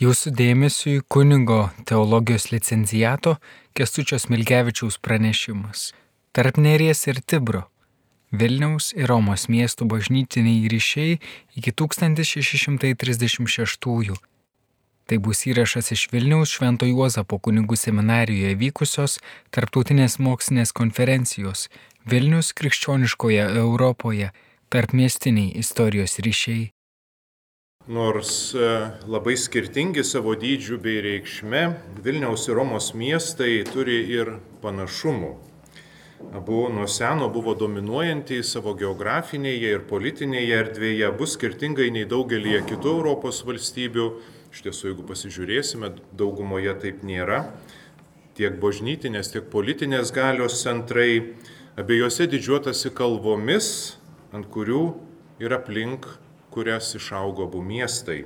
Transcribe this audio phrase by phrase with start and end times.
[0.00, 3.36] Jūsų dėmesiui kunigo teologijos licencijato
[3.76, 5.92] Kestučios Milkevičiaus pranešimas.
[6.32, 7.68] Tarp Neries ir Tibro.
[8.32, 11.20] Vilniaus ir Romos miestų bažnytiniai ryšiai
[11.52, 14.16] iki 1636.
[15.04, 19.20] Tai bus įrašas iš Vilniaus Švento Juozapo kunigų seminarijoje vykusios
[19.52, 21.68] tarptautinės mokslinės konferencijos
[22.08, 24.32] Vilnius krikščioniškoje Europoje
[24.72, 26.72] tarp miestiniai istorijos ryšiai.
[27.90, 28.54] Nors
[29.10, 31.62] labai skirtingi savo dydžiu bei reikšme,
[32.04, 35.30] Vilniaus ir Romos miestai turi ir panašumų.
[36.38, 42.94] Abu nuo seno buvo dominuojantys savo geografinėje ir politinėje erdvėje, bus skirtingai nei daugelie kitų
[43.00, 44.06] Europos valstybių.
[44.54, 47.42] Iš tiesų, jeigu pasižiūrėsime, daugumoje taip nėra.
[48.38, 51.34] Tiek bažnytinės, tiek politinės galios centrai,
[51.74, 53.96] abiejose didžiuotasi kalvomis,
[54.30, 54.84] ant kurių
[55.42, 56.06] ir aplink
[56.50, 58.24] kurias išaugo abu miestai.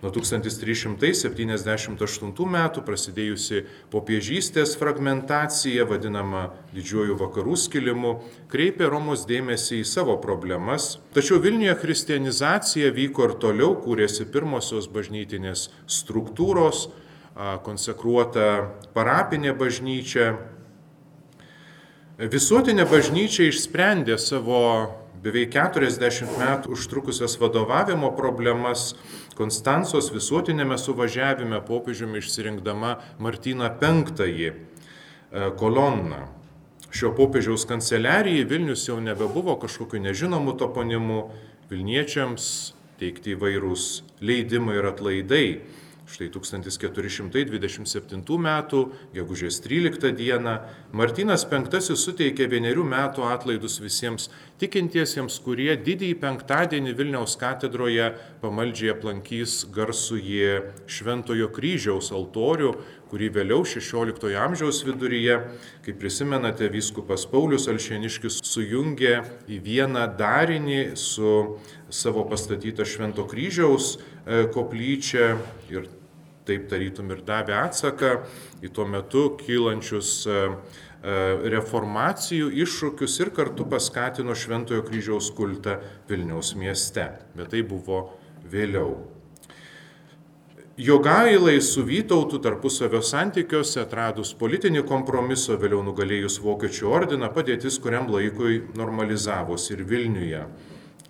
[0.06, 8.22] Nuo 1378 metų prasidėjusi popiežystės fragmentacija, vadinama didžiuoju vakarų skilimu,
[8.52, 15.74] kreipė Romos dėmesį į savo problemas, tačiau Vilniuje kristianizacija vyko ir toliau, kūrėsi pirmosios bažnytinės
[15.90, 16.94] struktūros,
[17.66, 20.38] konsekruota parapinė bažnyčia.
[22.22, 28.94] Visuotinė bažnyčia išsprendė savo beveik 40 metų užtrukusias vadovavimo problemas
[29.36, 34.54] Konstancijos visuotinėme suvažiavime popiežiumi išsirinkdama Martyną V
[35.60, 36.22] kolonną.
[36.96, 41.32] Šio popiežiaus kanceliarijai Vilnius jau nebebuvo kažkokiu nežinomu toponimu,
[41.68, 45.48] Vilniečiams teikti įvairūs leidimai ir atlaidai.
[46.06, 48.50] Štai 1427 m.
[49.16, 50.38] gegužės 13 d.
[50.94, 54.30] Martinas V suteikė vienerių metų atlaidus visiems
[54.62, 58.12] tikintiesiems, kurie didįjį penktadienį Vilniaus katedroje
[58.44, 62.76] pamaldžiai aplankys garsųjį Šventojo kryžiaus altorių,
[63.10, 65.40] kurį vėliau XVI amžiaus viduryje,
[65.86, 71.58] kaip prisimenate, vyskupas Paulius Alšeniškis sujungė į vieną darinį su
[71.90, 75.36] savo pastatyta Švento kryžiaus e, koplyčia
[75.72, 75.88] ir
[76.46, 78.12] taip tarytum ir davė atsaką
[78.66, 81.18] į tuo metu kylančius e, e,
[81.56, 85.80] reformacijų iššūkius ir kartu paskatino Šventojo kryžiaus kultą
[86.10, 87.10] Vilniaus mieste.
[87.38, 88.06] Bet tai buvo
[88.52, 89.16] vėliau.
[90.76, 98.58] Jogailai su Vytautu tarpusavio santykiuose atradus politinį kompromiso, vėliau nugalėjus Vokiečių ordiną, padėtis kuriam laikui
[98.76, 100.42] normalizavosi ir Vilniuje.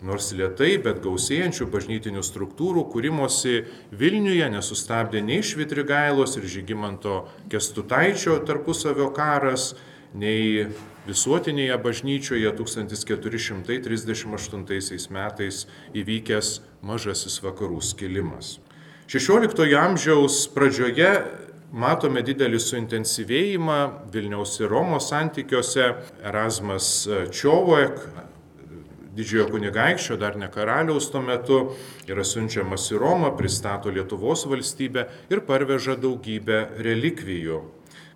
[0.06, 9.10] Nors lietai, bet gausėjančių bažnytinių struktūrų kūrimosi Vilniuje nesustabdė nei Švitrigailos ir Žygimanto Kestutaičio tarpusavio
[9.16, 9.74] karas,
[10.14, 10.68] nei
[11.08, 15.66] visuotinėje bažnyčioje 1438 metais
[15.98, 18.62] įvykęs mažasis vakarų skilimas.
[19.10, 21.10] XVI amžiaus pradžioje
[21.74, 23.80] matome didelį suintensyvėjimą
[24.14, 25.92] Vilniaus ir Romos santykiuose.
[26.26, 28.00] Erasmas Čiovojek,
[29.16, 31.60] didžiojo kunigaikščio, dar ne karaliaus tuo metu,
[32.10, 37.62] yra siunčiamas į Romą, pristato Lietuvos valstybę ir parveža daugybę relikvijų,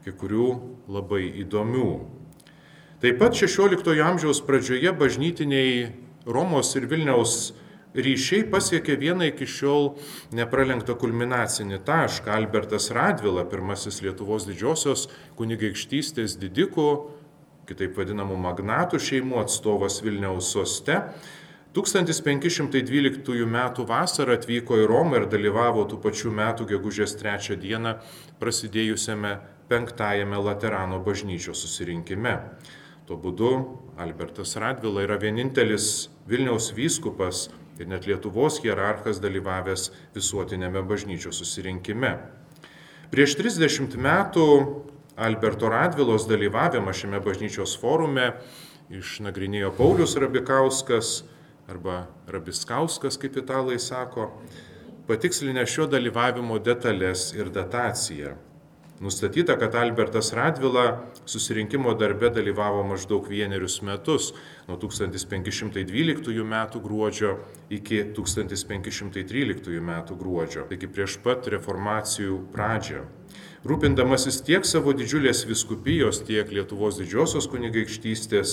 [0.06, 0.50] kai kurių
[0.92, 1.92] labai įdomių.
[3.00, 5.90] Taip pat XVI amžiaus pradžioje bažnytiniai
[6.28, 7.54] Romos ir Vilniaus
[7.96, 9.94] ryšiai pasiekė vieną iki šiol
[10.36, 12.34] nepralenktą kulminacinį tašką.
[12.36, 15.08] Albertas Radvila, pirmasis Lietuvos didžiosios
[15.40, 16.90] kunigaikštystės didikų,
[17.70, 21.04] kitaip vadinamų magnatų šeimų atstovas Vilniaus soste.
[21.78, 23.58] 1512 m.
[23.86, 28.00] vasarą atvyko į Romą ir dalyvavo tų pačių metų gegužės 3 dieną
[28.42, 29.36] prasidėjusiame
[29.70, 32.34] penktajame Laterano bažnyčios susirinkime.
[33.06, 33.52] Tuo būdu
[34.02, 37.48] Albertas Radvila yra vienintelis Vilniaus vyskupas
[37.80, 42.18] ir net Lietuvos hierarchas dalyvavęs visuotinėme bažnyčios susirinkime.
[43.14, 44.46] Prieš 30 metų
[45.20, 48.30] Alberto Radvilos dalyvavimą šiame bažnyčios forume
[48.88, 51.10] išnagrinėjo Paulius Rabikauskas
[51.68, 54.30] arba Rabiskauskas, kaip italai sako,
[55.10, 58.38] patikslinę šio dalyvavimo detalės ir dataciją.
[59.04, 60.88] Nustatyta, kad Albertas Radvila
[61.28, 64.32] susirinkimo darbe dalyvavo maždaug vienerius metus,
[64.72, 66.58] nuo 1512 m.
[66.80, 67.38] gruodžio
[67.70, 69.96] iki 1513 m.
[70.16, 73.08] gruodžio, taigi prieš pat reformacijų pradžią
[73.68, 78.50] rūpindamasis tiek savo didžiulės viskupijos, tiek Lietuvos didžiosios kunigaikštystės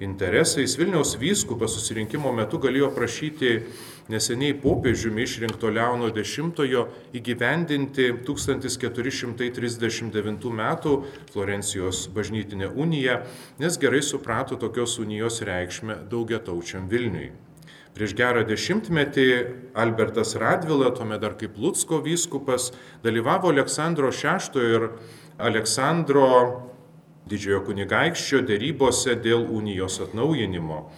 [0.00, 3.50] interesais, Vilniaus vyskupas susirinkimo metu galėjo prašyti
[4.12, 6.38] neseniai popiežiumi išrinkto Leono X
[7.16, 10.62] įgyvendinti 1439 m.
[11.32, 13.20] Florencijos bažnytinę uniją,
[13.58, 17.49] nes gerai suprato tokios unijos reikšmę daugiataučiam Vilniui.
[18.00, 19.24] Prieš gerą dešimtmetį
[19.76, 22.72] Albertas Radvila, tuomet dar kaip Lutsko vyskupas,
[23.04, 24.96] dalyvavo Aleksandro VI ir
[25.36, 26.64] Aleksandro
[27.28, 30.88] didžiojo kunigaikščio dėrybose dėl unijos atnaujinimo.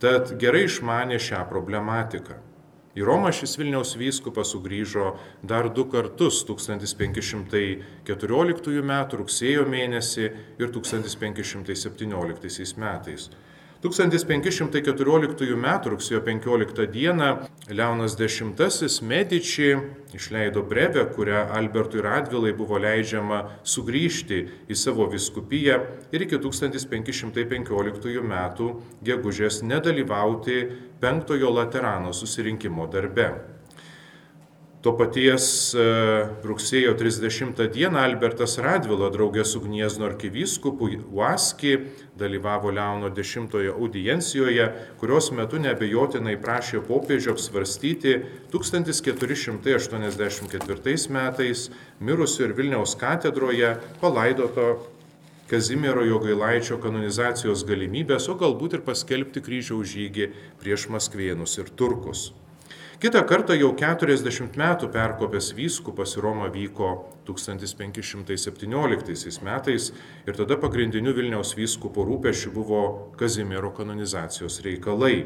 [0.00, 2.40] Tad gerai išmanė šią problematiką.
[2.96, 8.92] Į Romą šis Vilniaus vyskupas sugrįžo dar du kartus- 1514 m.
[9.12, 13.28] rugsėjo mėnesį ir 1517 metais.
[13.84, 15.66] 1514 m.
[15.92, 17.10] rugsėjo 15 d.
[17.68, 19.74] Leonas X Medici
[20.16, 24.40] išleido brevę, kurią Albertui Radvilai buvo leidžiama sugrįžti
[24.72, 25.76] į savo viskupiją
[26.12, 28.38] ir iki 1515 m.
[29.04, 30.62] gegužės nedalyvauti
[31.00, 33.55] penktojo Laterano susirinkimo darbe.
[34.86, 35.82] To paties e,
[36.46, 44.68] rugsėjo 30 dieną Albertas Radvilo draugė su Gniezno arkivyskupu Uaski dalyvavo Leono X audiencijoje,
[45.00, 48.22] kurios metu nebejotinai prašė popiežio apsvarstyti
[48.54, 51.66] 1484 metais
[51.98, 54.86] mirusio ir Vilniaus katedroje palaidoto
[55.50, 60.30] Kazimiero Jogailaičio kanonizacijos galimybės, o galbūt ir paskelbti kryžiaus žygį
[60.62, 62.45] prieš Maskvėnus ir Turkus.
[62.96, 66.94] Kita kartą jau 40 metų perkopęs vyskupas į Romą vyko
[67.26, 69.92] 1517 metais
[70.26, 72.82] ir tada pagrindiniu Vilniaus vyskupo rūpešiu buvo
[73.18, 75.16] Kazimiero kanonizacijos reikalai.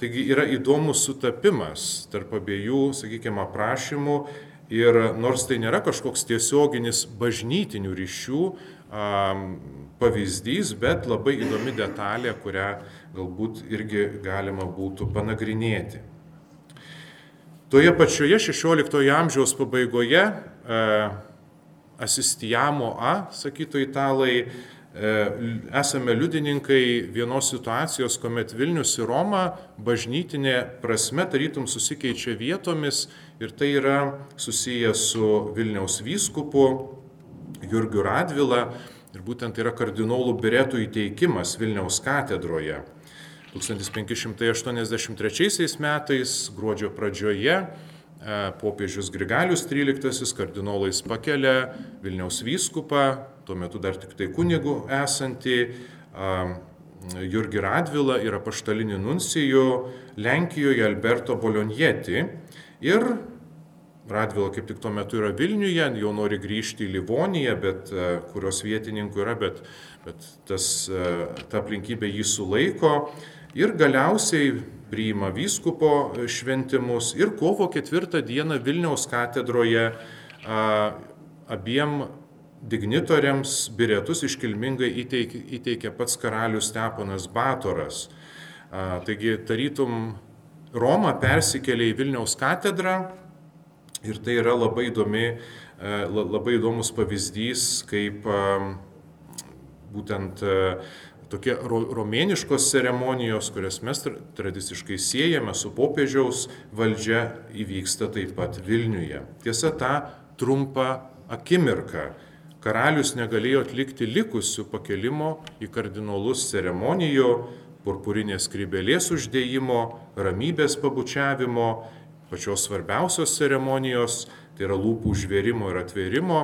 [0.01, 4.19] Taigi yra įdomus sutapimas tarp abiejų, sakykime, aprašymų
[4.73, 8.45] ir nors tai nėra kažkoks tiesioginis bažnytinių ryšių
[9.99, 12.67] pavyzdys, bet labai įdomi detalė, kurią
[13.15, 16.01] galbūt irgi galima būtų panagrinėti.
[17.71, 20.23] Toje pačioje 16 amžiaus pabaigoje
[22.05, 24.35] asistijamo A, sakytų italai,
[24.95, 25.07] E,
[25.75, 29.41] esame liudininkai vienos situacijos, kuomet Vilnius ir Roma
[29.83, 33.01] bažnytinė prasme tarytum susikeičia vietomis
[33.43, 33.97] ir tai yra
[34.39, 36.63] susijęs su Vilniaus vyskupu
[37.67, 38.69] Jurgiu Radvila
[39.15, 42.77] ir būtent yra kardinolų biretų įteikimas Vilniaus katedroje.
[43.55, 47.67] 1583 metais gruodžio pradžioje e,
[48.59, 51.71] popiežius Grigalius XIII kardinolais pakelia
[52.03, 53.05] Vilniaus vyskupą
[53.45, 55.57] tuo metu dar tik tai kunigų esantį
[57.29, 59.65] Jurgi Radvila ir apaštalinį nuncijų
[60.17, 62.23] Lenkijoje Alberto Bolonjeti.
[62.85, 63.03] Ir
[64.09, 67.89] Radvila kaip tik tuo metu yra Vilniuje, jau nori grįžti į Livoniją, bet,
[68.33, 69.63] kurios vietininkų yra, bet,
[70.05, 70.67] bet tas,
[71.49, 72.91] ta aplinkybė jį sulaiko.
[73.57, 74.51] Ir galiausiai
[74.91, 75.89] priima vyskupo
[76.29, 79.87] šventimus ir kovo ketvirtą dieną Vilniaus katedroje
[81.49, 82.03] abiem
[82.65, 88.05] dignitoriams biretus iškilmingai įteikė, įteikė pats karalius Steponas Batoras.
[88.71, 90.15] A, taigi tarytum
[90.75, 92.97] Roma persikėlė į Vilniaus katedrą
[94.05, 98.27] ir tai yra labai, įdomi, e, labai įdomus pavyzdys, kaip
[99.95, 100.59] būtent e,
[101.31, 104.03] tokie romėniškos ceremonijos, kurias mes
[104.37, 106.45] tradiciškai siejame su popiežiaus
[106.75, 109.23] valdžia, įvyksta taip pat Vilniuje.
[109.43, 109.95] Tiesa, tą
[110.39, 110.89] trumpą
[111.31, 112.11] akimirką
[112.65, 117.29] karalius negalėjo atlikti likusių pakelimo į kardinolus ceremonijų,
[117.85, 119.81] purpurinės krybelės uždėjimo,
[120.17, 121.69] ramybės pabučiavimo,
[122.29, 126.43] pačios svarbiausios ceremonijos, tai yra lūpų užvėrimo ir atvėrimo,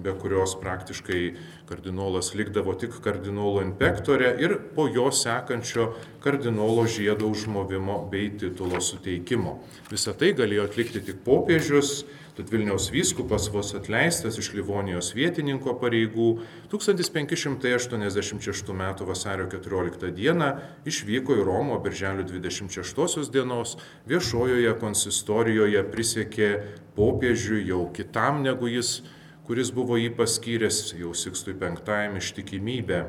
[0.00, 1.20] be kurios praktiškai
[1.68, 5.90] kardinolas likdavo tik kardinolo inpektorė ir po jo sekančio
[6.22, 9.58] kardinolo žiedo užmovimo bei titulo suteikimo.
[9.90, 12.04] Visą tai galėjo atlikti tik popiežius,
[12.40, 16.28] Tad Vilniaus vyskupas vos atleistas iš Livonijos vietininko pareigų
[16.72, 18.84] 1586 m.
[19.04, 20.48] vasario 14 d.
[20.88, 23.76] išvyko į Romą birželio 26 dienos
[24.08, 26.50] viešojoje konsistorijoje prisiekė
[26.96, 29.02] popiežiui jau kitam negu jis,
[29.44, 31.74] kuris buvo jį paskyręs jau Sikstui V
[32.16, 33.04] ištikimybę.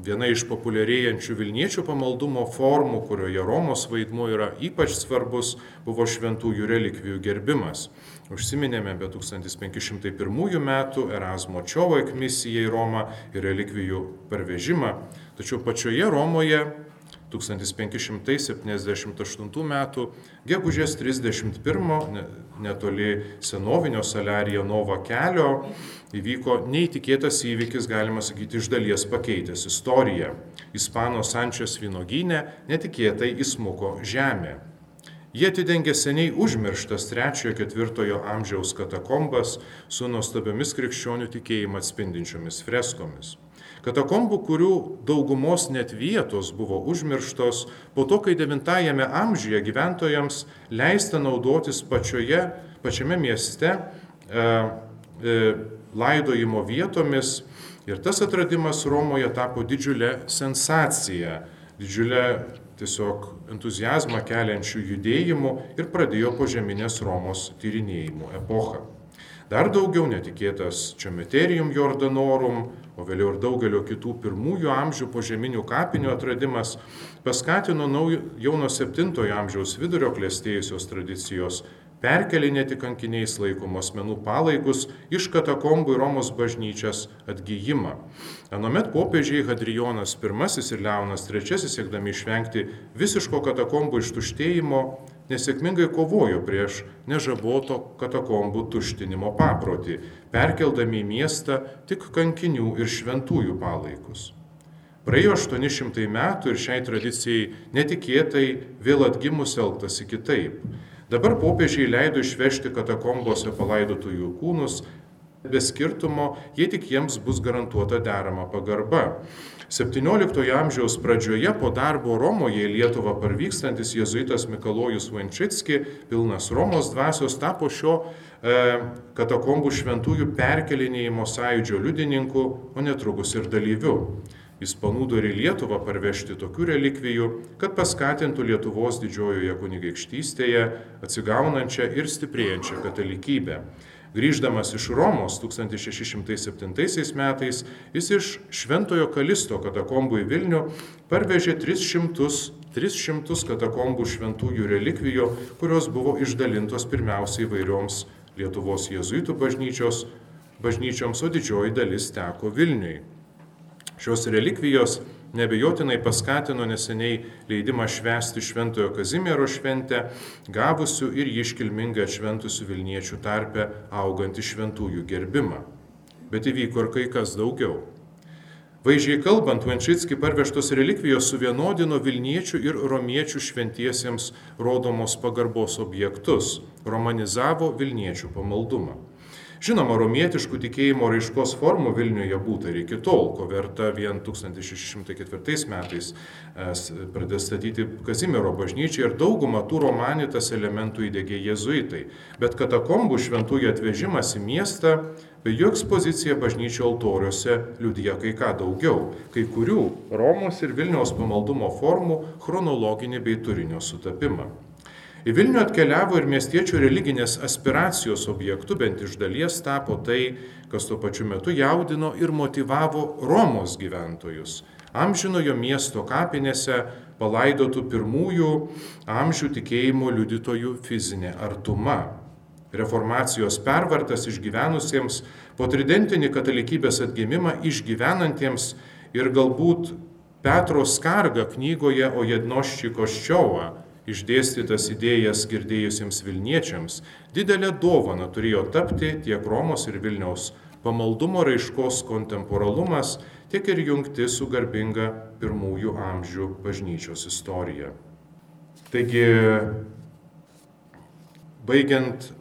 [0.05, 7.19] Viena iš populiarėjančių Vilniečių pamaldumo formų, kurioje Romos vaidmuo yra ypač svarbus, buvo šventųjų relikvijų
[7.21, 7.89] gerbimas.
[8.33, 14.01] Užsiminėme apie 1501 metų Erasmo Čiovak misiją į Romą ir relikvijų
[14.31, 14.95] parvežimą,
[15.37, 16.63] tačiau pačioje Romoje
[17.29, 19.73] 1578 m.
[20.49, 22.25] gegužės 31
[22.59, 25.65] netoli senovinio Salarijo Nova kelio
[26.15, 30.33] įvyko neįtikėtas įvykis, galima sakyti, iš dalies pakeitęs istoriją.
[30.73, 34.57] Ispano Sančios vynogynė netikėtai įsmuko žemė.
[35.29, 43.35] Jie atidengė seniai užmirštas 3-4 amžiaus katakombas su nuostabiomis krikščionių tikėjimą atspindinčiomis freskomis.
[43.85, 44.73] Katakombų, kurių
[45.07, 47.63] daugumos net vietos buvo užmirštos,
[47.95, 52.41] po to, kai 9-ame amžiuje gyventojams leista naudotis pačioje,
[52.83, 53.79] pačiame mieste e,
[54.35, 55.37] e,
[55.95, 57.39] laidojimo vietomis.
[57.89, 61.39] Ir tas atradimas Romoje tapo didžiulė sensacija,
[61.79, 62.25] didžiulė
[62.79, 63.25] tiesiog
[63.55, 68.85] entuzijazmą keliančių judėjimų ir pradėjo požeminės Romos tyrinėjimų epochą.
[69.49, 72.67] Dar daugiau netikėtas Čiometerium Jordanorum,
[72.99, 76.75] o vėliau ir daugelio kitų pirmųjų amžių požeminių kapinių atradimas
[77.23, 81.63] paskatino naujo, jau nuo 7 amžiaus vidurio klėstėjusios tradicijos
[82.03, 87.97] perkelinėti kankiniais laikomos menų palaikus iš katakombų į Romos bažnyčias atgyjimą.
[88.55, 90.27] Anomet popiežiai Hadrijonas I
[90.75, 94.83] ir Leonas III siekdami išvengti visiško katakombų ištuštėjimo
[95.29, 99.99] nesėkmingai kovojo prieš nežaboto katakombų tuštinimo paprotį,
[100.33, 104.29] perkeldami į miestą tik kankinių ir šventųjų palaikus.
[105.07, 108.45] Praėjo 800 metų ir šiai tradicijai netikėtai
[108.83, 110.59] vėl atgimus elgtasi kitaip.
[111.09, 114.83] Dabar popiežiai leido išvežti katakombose palaidotųjų kūnus,
[115.43, 119.19] be skirtumo, jei tik jiems bus garantuota derama pagarba.
[119.69, 127.37] 17 amžiaus pradžioje po darbo Romoje į Lietuvą parvykstantis jėzuitas Mikalojus Vančitski, pilnas Romos dvasios,
[127.37, 128.55] tapo šio e,
[129.13, 133.95] katakombų šventųjų perkelinėjimo sąjūdžio liudininku, o netrukus ir dalyviu.
[134.59, 137.27] Jis panūdo ir į Lietuvą parvežti tokių relikvijų,
[137.61, 140.65] kad paskatintų Lietuvos didžiojoje kunigaikštystėje
[141.05, 143.61] atsigaunančią ir stiprėjančią katalikybę.
[144.09, 146.71] Grįždamas iš Romos 1607
[147.15, 147.59] metais,
[147.93, 150.61] jis iš Šventojo Kalisto katakombų į Vilnių
[151.11, 152.29] parvežė 300,
[152.73, 155.27] 300 katakombų šventųjų relikvijų,
[155.61, 158.07] kurios buvo išdalintos pirmiausiai įvairioms
[158.39, 160.05] Lietuvos jėzuitų bažnyčios,
[160.63, 163.01] bažnyčioms, o didžioji dalis teko Vilniui.
[163.99, 165.01] Šios relikvijos
[165.33, 167.19] nebejotinai paskatino neseniai
[167.49, 170.07] leidimą švęsti Šventojo Kazimiero šventę,
[170.49, 175.63] gavusių ir jį iškilmingai atšventusių Vilniečių tarpe augantį šventųjų gerbimą.
[176.29, 177.79] Bet įvyko ir kai kas daugiau.
[178.85, 188.31] Vaizdžiai kalbant, Vančitski parvežtos relikvijos suvienodino Vilniečių ir Romiečių šventiesiems rodomos pagarbos objektus, romanizavo Vilniečių
[188.37, 188.95] pamaldumą.
[189.59, 196.13] Žinoma, romietiškų tikėjimo raiškos formų Vilniuje būta ir iki tol, ko verta vien 1604 metais
[196.55, 202.05] pradėjo statyti Kazimiero bažnyčią ir daugumą tų romanitas elementų įdėgė jėzuitai.
[202.39, 204.95] Bet katakombų šventųjų atvežimas į miestą
[205.43, 209.83] bei jų ekspozicija bažnyčio altoriuose liudija kai ką daugiau, kai kurių
[210.23, 214.47] Romos ir Vilniaus pamaldumo formų chronologinį bei turinio sutapimą.
[215.27, 220.37] Į Vilnių atkeliavo ir miestiečių religinės aspiracijos objektu, bent iš dalies tapo tai,
[220.71, 224.61] kas tuo pačiu metu jaudino ir motivavo Romos gyventojus.
[224.95, 226.77] Amžinojo miesto kapinėse
[227.19, 228.53] palaidotų pirmųjų
[229.11, 231.99] amžių tikėjimo liudytojų fizinė artuma.
[232.71, 235.19] Reformacijos pervartas išgyvenusiems,
[235.59, 238.71] po tridentinį katalikybės atgimimą išgyvenantiems
[239.17, 239.91] ir galbūt
[240.45, 247.01] Petro Skarga knygoje O Jednošči Koščiova išdėstytas idėjas girdėjusiems Vilniečiams,
[247.35, 250.51] didelė dovana turėjo tapti tiek Romos ir Vilniaus
[250.83, 253.17] pamaldumo raiškos kontemporalumas,
[253.51, 255.09] tiek ir jungti su garbinga
[255.41, 257.91] pirmųjų amžių bažnyčios istorija.
[258.89, 259.25] Taigi,
[261.67, 262.31] baigiant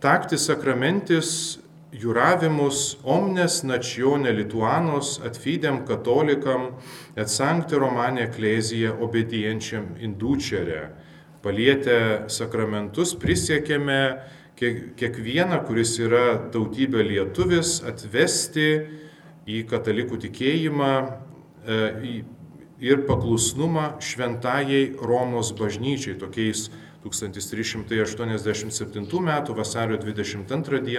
[0.00, 1.58] takti sakramentis,
[1.92, 6.70] juravimus omnes nacione lituanos atfidem katolikam
[7.16, 10.90] et sancte romane ecclesia obedienčiam inducere
[11.44, 11.98] palietę
[12.32, 14.00] sakramentus prisiekėme
[14.58, 18.68] kiekvieną, kuris yra tautybė lietuvis, atvesti
[19.48, 21.00] į katalikų tikėjimą e,
[22.82, 26.70] ir paklusnumą šventajai Romos bažnyčiai, tokiais
[27.06, 29.30] 1387 m.
[29.54, 30.98] vasario 22 d.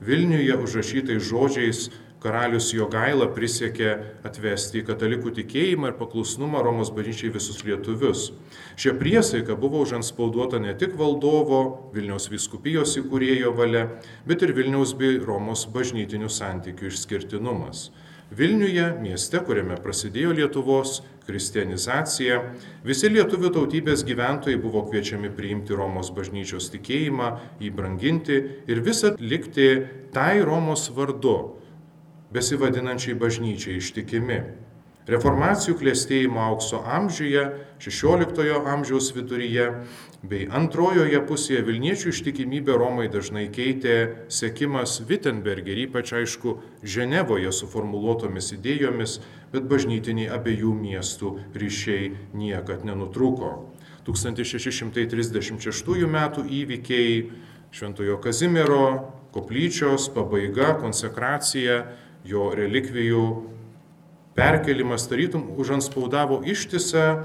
[0.00, 1.90] Vilniuje užrašytais žodžiais
[2.22, 3.90] karalius Jogaila prisiekė
[4.26, 8.28] atvesti į katalikų tikėjimą ir paklusnumą Romos bažnyčiai visus lietuvius.
[8.78, 13.88] Šia priesaika buvo užanspauduota ne tik valdovo Vilniaus viskupijos įkūrėjo valia,
[14.28, 17.90] bet ir Vilniaus bei Romos bažnytinių santykių išskirtinumas.
[18.32, 22.38] Vilniuje, mieste, kuriame prasidėjo Lietuvos kristianizacija,
[22.86, 27.28] visi lietuvių tautybės gyventojai buvo kviečiami priimti Romos bažnyčios tikėjimą,
[27.60, 28.38] jį branginti
[28.72, 29.68] ir visat likti
[30.16, 31.36] tai Romos vardu,
[32.32, 34.42] besivadinančiai bažnyčiai ištikimi.
[35.02, 37.40] Reformacijų klėstėjimo aukso amžiuje,
[37.82, 39.64] XVI amžiaus viduryje
[40.22, 46.54] bei antrojoje pusėje Vilniečių ištikimybę Romai dažnai keitė sekimas Wittenberg ir ypač aišku
[46.86, 49.16] Ženevoje suformuluotomis idėjomis,
[49.50, 53.74] bet bažnytiniai abiejų miestų ryšiai niekad nenutruko.
[54.06, 56.16] 1636 m.
[56.46, 57.18] įvykiai
[57.74, 58.86] Šventojo Kazimiero
[59.34, 61.82] koplyčios pabaiga, konsekracija
[62.24, 63.26] jo relikvijų
[64.36, 67.24] perkelimas tarytum užanspaudavo ištisą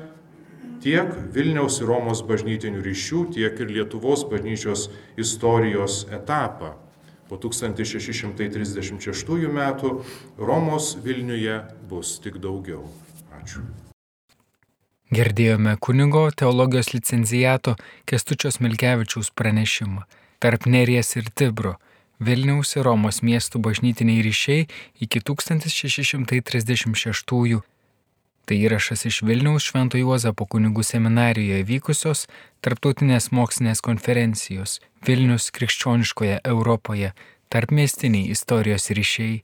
[0.83, 4.81] tiek Vilniaus ir Romos bažnytinių ryšių, tiek ir Lietuvos bažnyčios
[5.17, 6.75] istorijos etapą.
[7.27, 10.05] Po 1636 metų
[10.39, 12.83] Romos Vilniuje bus tik daugiau.
[13.41, 13.61] Ačiū.
[15.11, 17.75] Girdėjome kunigo teologijos licencijato
[18.07, 20.01] Kestučios Milkevičiaus pranešimą
[20.39, 21.77] tarp Neries ir Tibro
[22.20, 24.68] Vilniaus ir Romos miestų bažnytiniai ryšiai
[25.05, 27.61] iki 1636-ųjų.
[28.47, 32.32] Tai įrašas iš Vilniaus Švento Juozapo kunigų seminarijoje vykusios
[32.63, 37.11] tarptautinės mokslinės konferencijos Vilnius krikščioniškoje Europoje
[37.51, 39.43] tarp miestiniai istorijos ryšiai